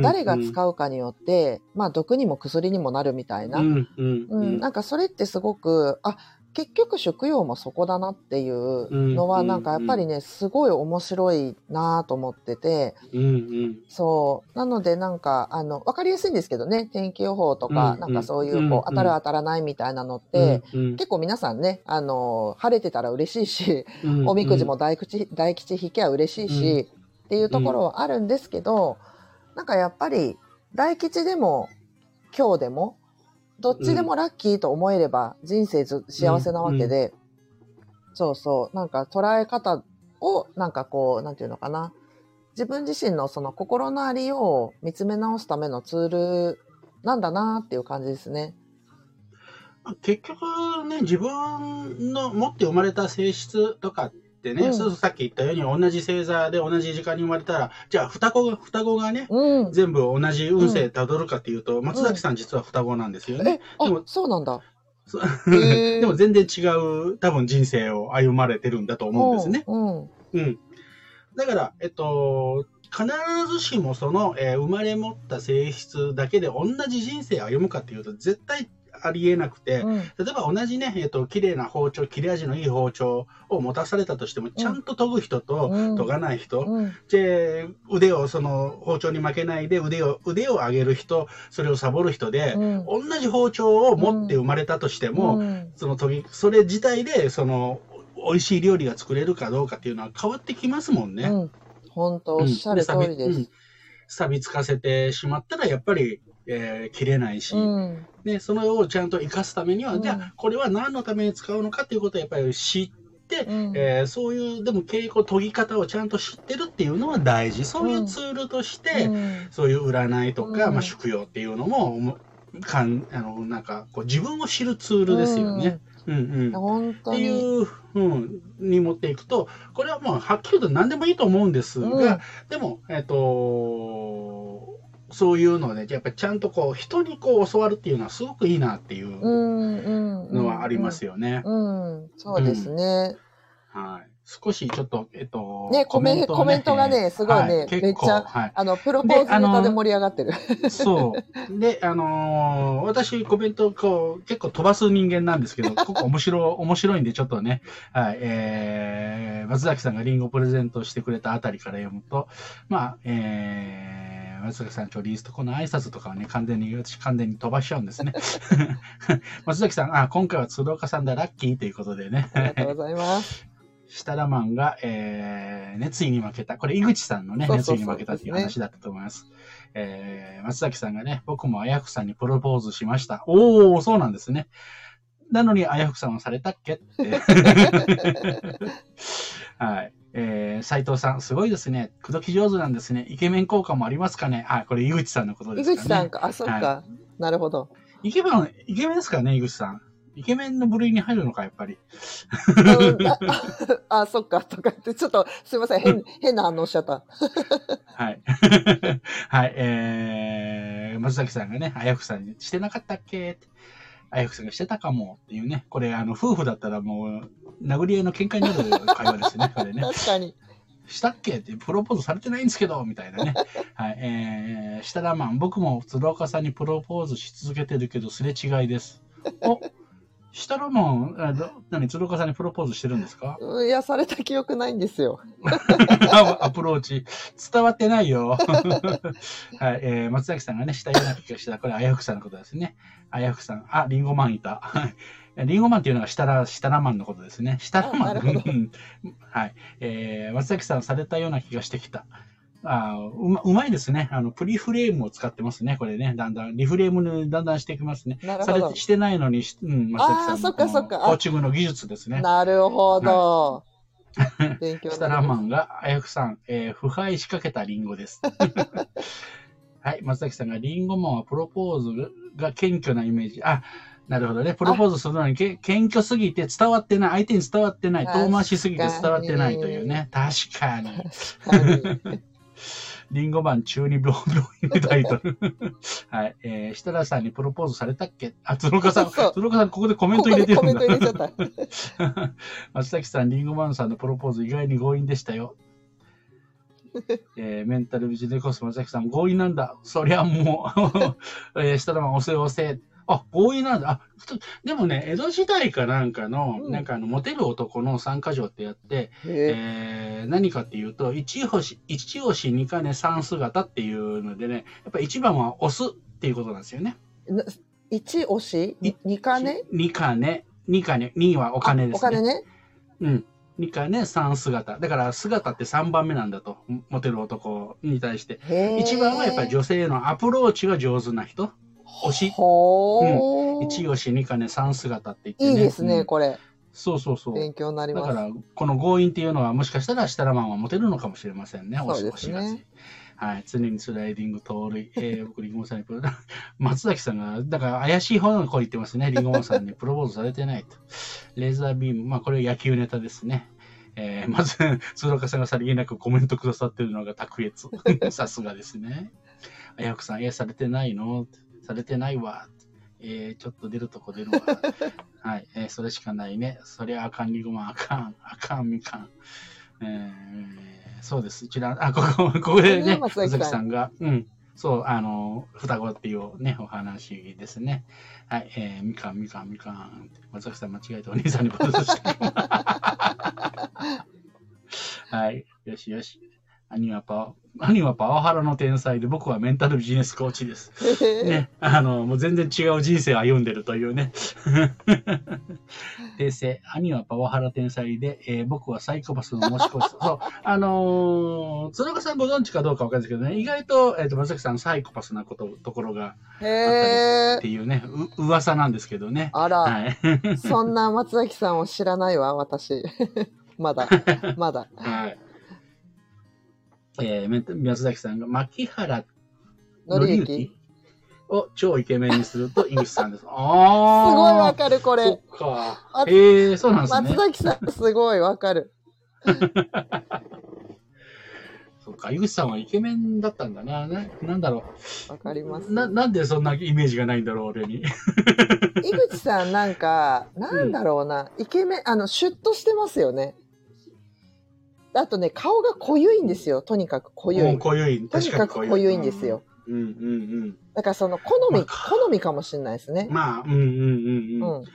[0.01, 6.17] 誰が使うかによって、まあ毒にも薬にもなるみたいな、うんうんう、うんんなんかそれってすごくあ
[6.53, 12.95] 結局食用もそこだなっていうのはうんなんかやっぱりねすごい面白いなと思ってて。
[13.11, 13.27] うんう
[13.67, 13.77] ん。
[13.89, 14.57] そう。
[14.57, 16.89] なのでなんかあの分かりやすいんですけどね。
[16.93, 26.87] 天気予報とかうんなんかそういううんこう当たる当たらないみたいなのってうん結構皆さんねあの晴れてたら嬉しいしうんおみくじも大吉大吉引きゃ嬉しいし
[27.25, 28.97] っていうところはあるんですけど
[29.55, 30.37] なんかやっぱり
[30.75, 31.69] 大吉でも
[32.37, 32.97] 今日でも
[33.63, 37.13] どっちでもラッキーと思えれば人生ず幸せなわけで、
[38.13, 38.75] そうそう。
[38.75, 39.83] なんか捉え方
[40.19, 41.93] をなんかこうなんていうのかな。
[42.51, 46.59] 自分自身のその心のありようを見つめ直すためのツール
[47.03, 48.53] なんだなっていう感じですね。
[50.01, 50.39] 結局
[50.87, 59.73] ね、自分の持って生まれた性質とかってね、うんそうさっき言ったように同じ星座で同じ時間に生まれたら、じゃあ双子が、双子がね、うん。
[59.73, 63.61] 全部同じ運勢たどるかっていうと、松崎さん実は双子なんですよね。
[63.79, 64.61] でも、そうなんだ。
[65.47, 69.63] でも全然違う多分人生を歩まれてるんだと思うんですね。
[69.67, 70.59] うん。
[71.35, 73.07] だから、えっと、必
[73.51, 78.69] ずしもその、えー生まれ持った性質だけで同じ人生を歩むかっていうと絶対
[79.03, 79.97] ありえなくて、うん。
[79.97, 85.97] 例えば同じね、えっと、綺麗な包丁、切れ味のいい包丁を持たされたとしても、ちゃんと研ぐ人とうん。
[85.97, 86.93] 研がない人、うん。
[87.09, 92.85] で、腕をその包丁に負けないで腕を、腕を上げる人、それをサボる人で、うん。
[93.09, 95.71] 同じ包丁を持って生まれたとしても、うん。
[95.75, 97.79] その研ぎ、それ自体で、その、
[98.25, 101.25] 美味しい料理が作れるかどうかっていうのは変わってきますもんね。
[101.25, 101.51] うん、
[101.89, 103.39] 本当おっしゃる通りです。
[103.39, 103.47] うん。
[104.07, 110.01] 錆びつかせてしまったら、やっぱり、えー切れないし、うん、ね、それをちゃんと生かすためには、うん。
[110.01, 112.91] じゃあ、これは何のために使うのかっていうことをやっぱり知っ
[113.27, 113.73] て、うん。
[113.75, 117.65] えーそういう、でも稽古、研ぎ方をちゃんと知ってるっていうのは大事。
[117.65, 119.47] そういうツールとして、うん。
[119.51, 120.73] そういう占いとか、うん。
[120.73, 122.17] まあ、宿用っていうのも、も
[122.61, 125.79] かんあのなんかこう自分を知るツールですよね。
[126.05, 126.15] うん。
[126.15, 127.19] うんって本当に。
[127.21, 127.29] い
[127.63, 132.19] う、うん、に持っていくと、これはもうはっきりと何でもいいと思うんですが、うん。
[132.49, 133.15] でも、えっ、と、
[135.13, 141.41] そういうので、やっぱりちゃんとこう人にこう教わるっていうのはすごくいいなっていううんうんうんのはありますよね。
[141.45, 141.57] う
[142.05, 143.15] ん、そうですね。
[143.69, 144.13] はい。
[144.25, 150.31] 少しちょっと、えっ、と、ねコメンをコメントがねすごいねは結構めっちゃはいあの、プロポーズネタで盛り上がってる。
[150.69, 151.13] そ
[151.49, 151.59] う。
[151.59, 162.29] で、あのー私、コメント、こう、結構飛ばす人間なんですけど、 ここ面白い、面白いんで、ちょっとね、はい、えー、松崎さんがリンゴプレゼントしてくれたあたりから読むと、
[162.69, 168.13] まあ、えー、松崎さん、ちょ、リースト、この挨拶とかはね、完全に、私、完全に飛ばしちゃうんですね。
[169.45, 172.29] 松崎さん、あ、今回は鶴岡さんだ、ラッキーということでね。
[172.33, 173.47] ありがとうございます。
[173.87, 176.57] 設楽マンが、えー、熱意に負けた。
[176.57, 179.27] これ、井口さんのね、熱意に負けたっていう話だったと思います。
[179.75, 183.23] えー、松崎さんがね、僕もあやふくさんにプロポーズしました。
[183.27, 184.47] おー、そうなんですね。
[185.31, 187.19] なのに、あやふくさんはされたっけって。
[189.57, 189.93] はい。
[190.13, 191.91] えー、斉藤さん、すごいですね。
[192.03, 193.05] 口説き上手なんですね。
[193.09, 195.75] イケメン効果もありますかねあ、これ井口さんのことですかね。
[195.75, 196.25] 井口さんか。
[196.25, 196.53] あ、そっか。
[196.53, 196.83] は
[197.17, 197.69] なるほど。
[198.03, 199.81] イケメン、イケメンですかね、井口さん。
[200.15, 201.77] イケメンの部類に入るのか、やっぱり。
[202.57, 203.17] うんあ
[203.89, 207.03] ああ、そっか、とかって、ちょっと、すいません、変、変な反応しちゃった。
[207.85, 208.21] はい。
[209.29, 213.47] はい、えー、松崎さんがね、あやふさんにしてなかったっけって。
[214.13, 215.65] あやふさんがしてたかもっていうね。
[215.69, 217.29] これ、あの、夫婦だったらもう、
[217.63, 219.81] 殴り合いの喧嘩になる会話ですね、 これね。
[219.81, 220.35] 確かに。
[220.85, 221.37] したっけ？
[221.37, 223.33] って、プロポーズされてないんですけど、みたいなね。
[223.73, 229.01] はい、えー、設楽マン、僕も鶴岡さんにプロポーズし続けてるけど、すれ違いです。
[229.41, 229.59] お
[230.33, 233.37] 設楽マン、あど何、鶴岡さんにプロポーズしてるんですか？
[233.39, 235.19] うんいや、された記憶ないんですよ。
[236.41, 237.05] アプローチ。
[237.51, 238.29] 伝わってないよ。
[238.35, 241.57] はい、えー、松崎さんがね、したような気がした。
[241.59, 242.75] これ、あやふくさんのことですね。
[243.11, 243.65] あやふくさん。
[243.69, 244.59] あ、リンゴマンいた。
[244.61, 244.95] はい
[245.35, 247.57] リンゴマンっていうのが設楽、設楽マンのことですね。
[247.59, 248.71] 設楽マン。
[249.31, 249.55] はい。
[249.79, 252.05] えー、松崎さんされたような気がしてきた。
[252.65, 254.07] あーうまうまいですね。
[254.11, 255.75] あの、プリフレームを使ってますね。
[255.77, 256.13] これね。
[256.15, 258.19] だんだん、リフレームにだんだんしていきますね。
[258.23, 258.79] なるほどされて、。
[258.79, 262.21] してないのにし、うん、松崎さあーそっかそっかコーチングの技術ですね。
[262.21, 263.63] なるほど。
[264.61, 265.35] 勉強スタラーマ。
[265.35, 268.21] ンが、あやふさん、えー腐敗しかけたリンゴです。
[269.81, 273.43] はい、松崎さんが、リンゴマンはプロポーズが謙虚なイメージ。
[273.43, 273.61] あ、
[274.07, 274.53] なるほどね。
[274.53, 280.09] プロポーズするのにけ謙虚すぎて伝わってない、相手に伝わってない、遠回しすぎて伝わってないというね。
[280.11, 280.91] 確かに。
[283.13, 285.37] はいリンゴマン中二病病院のタイトル。
[286.09, 286.35] はい。
[286.43, 288.33] えー、設楽さんにプロポーズされたっけ？
[288.43, 290.67] あ、鶴岡さん、そう鶴岡さんここでコメント入れてるんだ。
[290.67, 291.13] メント入れちゃっ
[292.17, 292.33] た。
[292.73, 295.55] 松崎さん、リンゴマンさんのプロポーズ意外に強引でしたよ。
[297.37, 299.75] えーメンタルビジネスコス松崎さん、強引なんだ。
[299.83, 300.71] そりゃも
[301.55, 302.79] う、えー、したらまあ、押せ押せ。
[303.07, 303.89] あ、強引なんだ。
[303.89, 303.99] あ、
[304.63, 316.95] でもね、江戸時代かなんかの、うんなんかあの、モテる男の三箇条ってやって、へえー何かっていうと、一星、一押し二金三姿っていうのでね、やっぱり一番は押すっていうことなんですよね。
[317.89, 318.77] 一押し？
[318.81, 319.63] い二金？
[319.71, 322.17] 二金、二金、二はお金ですね。
[322.17, 322.43] あお金ね。
[323.01, 323.25] うん。
[323.59, 324.79] 二金、三姿。
[324.79, 326.57] だから姿って三番目なんだと。
[326.89, 328.39] モテる男に対して。
[328.79, 331.51] 一番はやっぱり女性へのアプローチが上手な人。
[332.05, 332.29] 推し。
[332.31, 333.65] ほー。
[333.65, 335.51] 一押し二金、三姿って言ってね。
[335.51, 336.37] いいですね、うんこれ。
[336.73, 337.33] そうそうそう。
[337.35, 338.07] 勉強になります。
[338.07, 341.77] だから、この強引っていうのはもしかしたら設楽マンはモテるのかもしれませんね。
[341.77, 342.11] そうで
[343.15, 343.43] はい。
[343.45, 346.01] 常にスライディング、盗塁、えー、僕、リンゴマンさんにプロ、
[346.57, 349.11] 松崎さんが、だから怪しい方の声言ってますね。
[349.11, 350.75] リンゴマンさんにプロポーズされてないと。
[351.35, 353.47] レーザービーム、まあ、これ野球ネタですね。
[353.95, 354.57] えー、まず、
[354.95, 357.69] 鶴岡さんがさりげなくコメントくださってるのが卓越。
[358.09, 359.11] さすがですね。
[359.77, 361.27] あやふくさん、え、されてないの？
[361.63, 362.47] されてないわ。
[362.99, 364.41] えー、ちょっと出るとこ出るわ。
[365.21, 366.59] はい、えーそれしかないね。
[366.63, 369.09] そりゃあかん、リンゴマン、あかん、あかん、みかん。
[369.81, 371.45] えー、そうです。
[371.45, 377.83] 一覧、あ、ここ、ここでね、松崎さん松崎さんが、うん、そう、あの、双子っていうね、お話ですね。
[378.27, 380.09] はい、えー、みかん、みかん、みかん。
[380.31, 382.13] 松崎さん間違えてお兄さんにボタンした。
[385.17, 386.32] はい、よしよし。
[386.73, 390.71] 兄はパワ、兄はパワハラの天才で、僕はメンタルビジネスコーチです。
[391.23, 394.11] ね、あの、もう全然違う人生を歩んでるというね。
[396.17, 399.95] 訂正、兄はパワハラ天才で、えー僕はサイコパスの申し子です。
[400.01, 407.83] そう、あのー、鶴岡さんご存知かどうかわかんないですけどね、意外と、えっ、と、松崎さんサイコパスなこと、ところがへーっていうね、
[408.17, 409.29] う、噂なんですけどね。
[409.33, 409.97] あら、はい。
[410.37, 412.83] そんな松崎さんを知らないわ、私。
[413.57, 413.87] まだ、
[414.37, 414.67] まだ。
[414.75, 415.17] はい。
[417.01, 419.03] えー、メンタ宮崎さんが、牧原
[419.87, 420.57] のりゆ紀き
[421.29, 423.21] を超イケメンにすると、 井口さんです。
[423.21, 424.13] すああ。
[424.15, 425.19] ごいわかる、こそれっ。
[425.37, 426.05] かあ。
[426.07, 427.15] ええそうなんです松ね。
[427.15, 428.71] 崎さん、すごいわかる。
[431.83, 433.87] そっか、井口さんはイケメンだったんだな。
[433.87, 434.63] ななんだろ
[435.09, 435.73] わかりますう。。
[435.73, 437.83] な、なんでそんなイメージがないんだろう、俺に。
[438.83, 443.35] 井口さん、なんか、なんだろうな、イケメン、あの、シュッとしてますよね。
[444.93, 446.61] あとね、顔が濃ゆいんですよ。
[446.61, 447.57] とにかく濃ゆうん、い。
[447.59, 448.09] 濃ゆい。
[448.09, 449.43] とにかく濃ゆいんですよ。。
[449.67, 449.85] うん、うん、う
[450.47, 450.57] ん。
[450.73, 453.07] だからその好み、まあ好みかもしれないですね。
[453.09, 453.67] まあ、うん、うん、うん、
[454.41, 454.59] うん。
[454.59, 454.65] うん。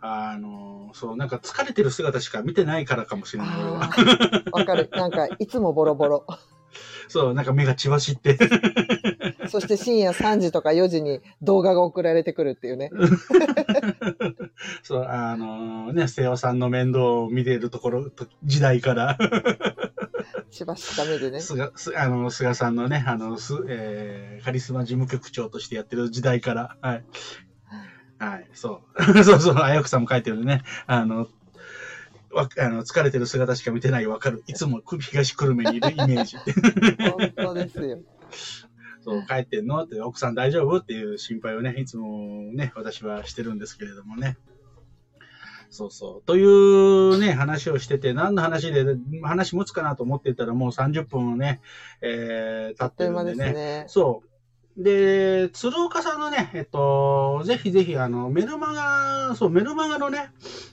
[0.00, 3.62] あの、そう、なんか疲れてる姿しか見てないからかもしれない。
[4.50, 4.90] わかる。
[4.92, 6.26] なんか、いつもボロボロ。
[7.08, 8.38] そう、なんか目が血走って。
[9.48, 12.90] そして深夜3時とか4時に動画が送られてくるっていうね。
[14.82, 19.18] そう、あのね、瀬尾さんの面倒を見てるところ、と時代から、
[20.50, 21.40] しばしダメでね。
[21.40, 27.04] 菅、すあの、菅さんのね、あの、す、えー、カリスマ事務局長としてやってる時代から、はい。
[28.18, 29.02] はい、そう。
[29.24, 30.62] そうそう、あやくさんも書いてるね。
[30.86, 31.26] あの、
[32.32, 34.42] わあの疲れてる姿しか見てないわかる。
[34.46, 36.36] いつも東久留米にいるイメージ。
[37.10, 38.00] 本当ですよ。
[39.04, 44.36] そう、帰ってんのって、奥さん大丈夫っていう心配をね、いつもね、私はしてるんですけれどもね。
[45.70, 46.26] そうそう。
[46.26, 48.84] というね、話をしてて、何の話で、
[49.22, 51.60] 話持つかなと思ってたらもう30分ね、
[52.00, 53.52] えー、経ってるんでね。
[53.52, 54.31] ねそう。
[54.76, 60.30] で、鶴岡さんのね、えっと、ぜひぜひ、あの、メルマガ、そう、メルマガのね、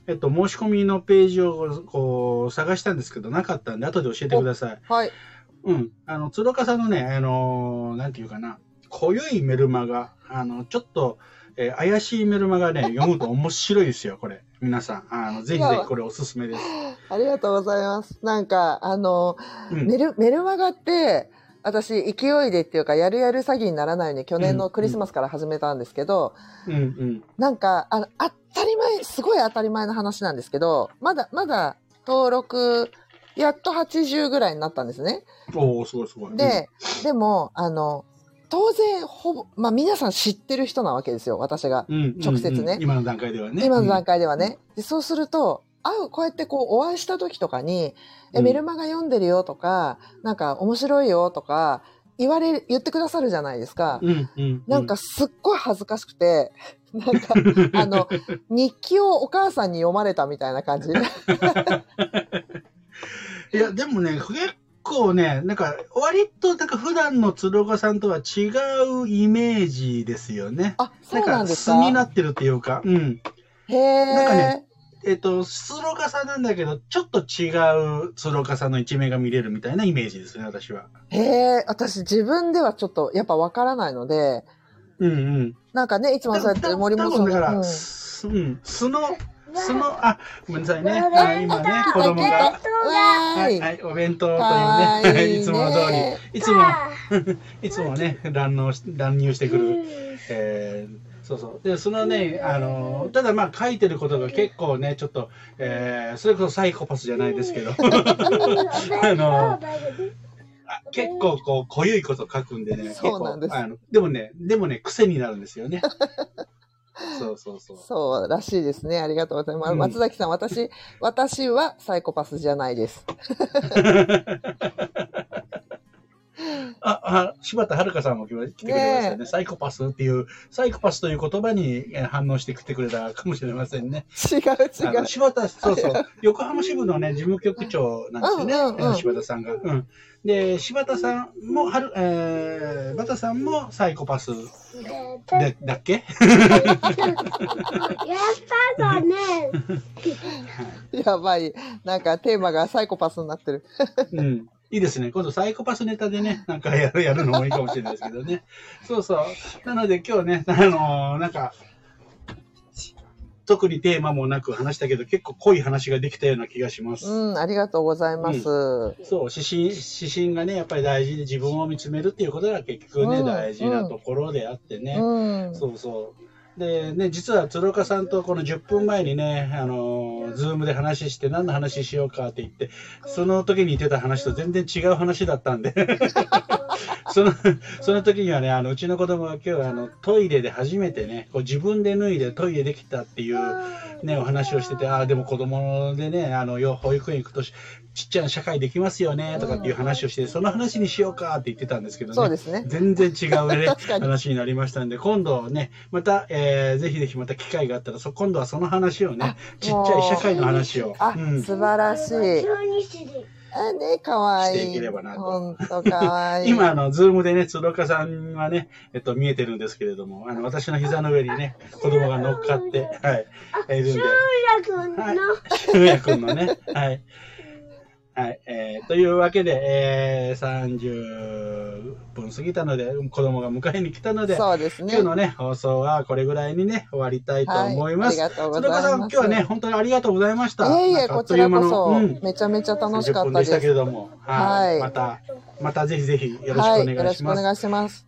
[0.08, 4.80] えっと、申し込みのページを、こう、探したんですけど、なかったんで、後で教えてください。
[4.88, 5.12] はい。
[5.64, 5.92] うん。
[6.06, 8.60] あの、鶴岡さんのね、あの、なんていうかな、
[8.90, 11.18] 濃ゆいメルマガ、あの、ちょっと、
[11.58, 14.44] えー怪しいメルマガね、読むと面白いですよ、これ。
[14.62, 15.08] 皆さん。
[15.10, 16.62] あの、ぜひぜひこれおすすめです。
[17.10, 18.18] ありがとうございます。
[18.24, 19.36] なんか、あの、
[19.72, 19.86] うん。
[19.86, 21.30] メル、メルマガって、
[21.64, 26.34] 私、勢いでっていうか、やるやる詐欺にならないように去年のクリスマスから始めたんですけど、
[26.68, 27.24] うんうん。
[27.38, 28.30] なんか、あの、当
[28.62, 31.76] たり前、すごい当たり前の話なんですけど、まだ、まだ
[32.08, 32.92] 登録、
[33.36, 35.24] やっと80ぐらいになったんですね。
[35.56, 36.36] おおすごいすごい。
[36.36, 36.70] で、
[37.04, 38.06] でも、あの、
[38.50, 41.86] 当然、ほぼ、まあ皆さん知ってる人なわけですよ、私が。
[41.88, 43.66] うん、うん直接ねうんうん今の段階ではね。
[43.66, 44.58] 今の段階ではね。
[44.76, 47.96] でそうすると、会う、こうやってこう、お会いした時とかに、
[48.34, 51.82] え、うんメルマガ読んでるよとか、なんか面白いよとか、
[52.20, 54.00] 言われる、言ってくださるじゃないですか。
[54.04, 54.64] うんうんうん。
[54.68, 56.52] なんかすっごい恥ずかしくて、
[56.94, 57.34] なんか、
[57.74, 58.10] あの、
[58.50, 60.90] 日記をお母さんに読まれたみたいな感じ。
[63.54, 68.50] いや、でもね、結構ね、なんか、割と、なんか普段の鶴岡さんとは違
[69.02, 70.76] うイメージですよね。
[70.78, 73.22] あ、そうなんです素かになってるっていうか、うん。
[73.68, 74.06] へえ。
[74.14, 74.69] なんかね
[75.06, 77.50] えっと、鶴岡さんなんだけど、ちょっと違
[78.08, 80.88] う鶴岡さんの一面が見れるみたいなイメージですね、私は。
[81.10, 84.44] へえ、私自分ではちょっとやっぱわからないので、
[85.00, 85.56] うんうん。
[85.74, 87.64] なんかね、いつもそうやって森本さんだから、うん。
[87.64, 89.00] すうん、素の、
[89.54, 90.92] 素の、あ、ごめんなさいね。
[90.92, 92.60] あ今ね、子供が。
[92.60, 95.40] はい、はい、お弁当というね、 いいね。
[95.40, 95.78] いつもの通
[96.34, 96.64] り、いつも、
[97.62, 99.86] いつもね、乱入し乱入してくる、
[100.30, 101.68] えーそうそう。
[101.68, 107.70] で、そのね、あの、ただまあ書いてることが結構ね、ちょっと、えーそれこそサイコパスじゃないですけど、
[109.04, 109.60] あの、あ
[110.92, 115.84] 結構こう、濃ゆいこと書くんでね、そうなんですあの、でもね、でもね、癖になるんですよね。
[117.20, 117.78] そうそうそう。
[117.78, 119.00] そうらしいですね。
[119.00, 119.72] ありがとうございます。
[119.74, 123.06] うん松崎さん、私、私はサイコパスじゃないです。
[126.82, 134.06] あ、あ、柴田遥さんも来てくれましたねねサイコパスっていう、サイコパスという言葉にえー反応してきてくれたかもしれませんね。
[134.32, 135.06] 違う違う。
[135.06, 139.54] 柴田、そうそう、 横浜支部のね、事務局長なんですよね、うんうん柴田さんが。
[139.54, 139.88] うん。
[140.26, 144.32] で、柴田さんも、はる、えー、バタさんもサイコパス
[145.30, 145.94] で、だっけ？
[145.94, 146.04] やっ
[148.78, 149.16] ただね。
[150.92, 151.54] やばい。
[151.86, 153.64] なんかテーマがサイコパスになってる。
[154.12, 154.50] うん。
[154.72, 155.12] いいですね。
[155.12, 158.44] 今度サイコパスネタでね、なんかやる、やるのもいいかもしれないですけどね。
[158.88, 159.68] そうそう。
[159.68, 161.54] なので今日ね、あのーなんか、
[163.48, 167.10] 特にテーマもなく話したけど、結構濃い話ができたような気がします。
[167.10, 168.44] うん、ありがとうございます。
[168.44, 169.76] そう、指針、指
[170.08, 174.98] 針がね、やっぱり大事で自分を見つめるっていうことが結局ね、うん大事なところであってね。
[175.00, 175.56] うん。
[175.56, 176.29] そうそう。
[176.60, 182.70] で、ね、実は鶴岡さんとこの10分前にね、あのー、ズームで話して何の話しようかって言って、
[183.08, 185.74] その時に言ってた話と全然違う話だったんで、
[187.12, 187.34] その、
[187.82, 193.38] その時にはね、あの、うちの子供が今日あの、トイレで初めてね、こう自分で脱いでトイレできたっていう
[194.04, 197.54] ね、お話をしてて、ああ、でも子供でね、あの、よ保育園行くとし
[197.94, 202.16] ちっちゃな社会できますよね、とかっていう話をして、その話にしようかって言ってたんですけどね。
[202.16, 202.64] そうですね。
[202.68, 203.68] 全然違うね
[204.00, 213.39] 話になりましたんで、今度ね、また、えー、ぜひぜひまた機会があったら、そ今度はその話をねあ、ちっちゃい社会の話を、あ、うん、素晴らしい。
[213.54, 214.58] あね、かわいい。
[214.58, 216.50] していければなとほんとかわいい。
[216.52, 223.14] 今、あの、ズームでね、鶴岡さんはね、えっと、見えてるんですけれども、あの、私の膝の上にね、子供が乗っかって、は
[223.76, 224.02] い、いるんで、
[224.64, 225.20] 君の、はい
[225.72, 227.02] 修也くんのね、はい。
[228.20, 234.92] はい、えー、というわけで、えー、30分過ぎたので、子供が迎えに来たので、そうですね。
[234.92, 238.20] 今日のね、放送はこれぐらいにね、終わりたいと思います。
[238.20, 238.92] はい、ありがとうございます。
[239.00, 240.68] 今日はね、本当にありがとうございました。
[240.68, 243.46] いえいえ、こちらこそ、うんめちゃめちゃ楽しか10ったです。
[243.46, 244.68] 分でしたけれども、はい。
[244.74, 245.22] はいまた、
[245.62, 247.40] またぜひぜひよろしくおはい、願よろいします。
[247.40, 248.06] しくお願いします。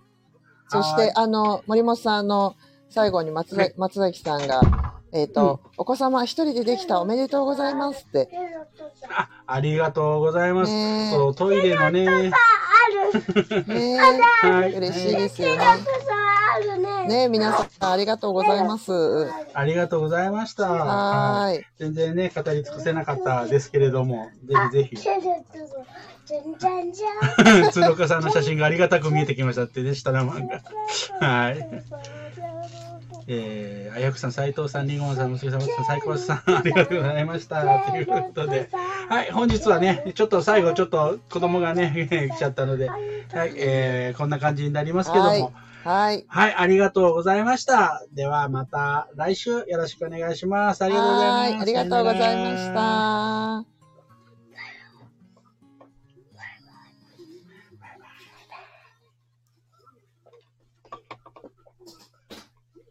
[0.68, 2.56] そしはいて、あの、森本さん、あの、
[2.90, 8.30] 最後に松崎,、松崎さんが、えっ、と、お子様一人でできたおめでとうございますって。
[9.10, 10.72] あありがとうございます。
[10.72, 12.32] ねえそう、トイレのね、ある。
[13.68, 14.00] ね
[14.42, 14.74] はい。
[14.74, 15.58] 嬉しいですよね。
[15.58, 15.76] さ
[16.54, 17.08] あるね。
[17.08, 18.92] ね、皆さんありがとうございます。
[19.54, 20.70] ありがとうございました。
[20.70, 21.66] はーい。
[21.78, 24.96] 全然ね、語り尽くせなかったですけれども、ぜひぜひ。
[24.98, 25.28] チェルト
[26.26, 27.72] じゃんじゃんじゃん。
[27.72, 31.28] 鶴岡さんの写真がありがたく見えてきましたってね、下の漫画。
[31.28, 31.84] はい。
[33.34, 37.64] えー、あやくさん、斉藤さん、りんごさん、娘さん、さん、サイコさん、ありがとうございました。
[37.64, 38.70] ということで、
[39.10, 45.54] はい、本日はね、ちょっと最後、ちょっと子供がね、 来ちゃったので、はい、えー、こんな感じになりますけども、
[45.84, 46.26] はい。
[46.28, 48.06] はい、ありがとうございました。
[48.14, 50.84] では、また来週よろしくお願いします。
[50.84, 51.52] ありがとうございます。
[51.54, 51.62] はい。
[51.62, 52.74] ありがとうございまし
[53.66, 53.81] た。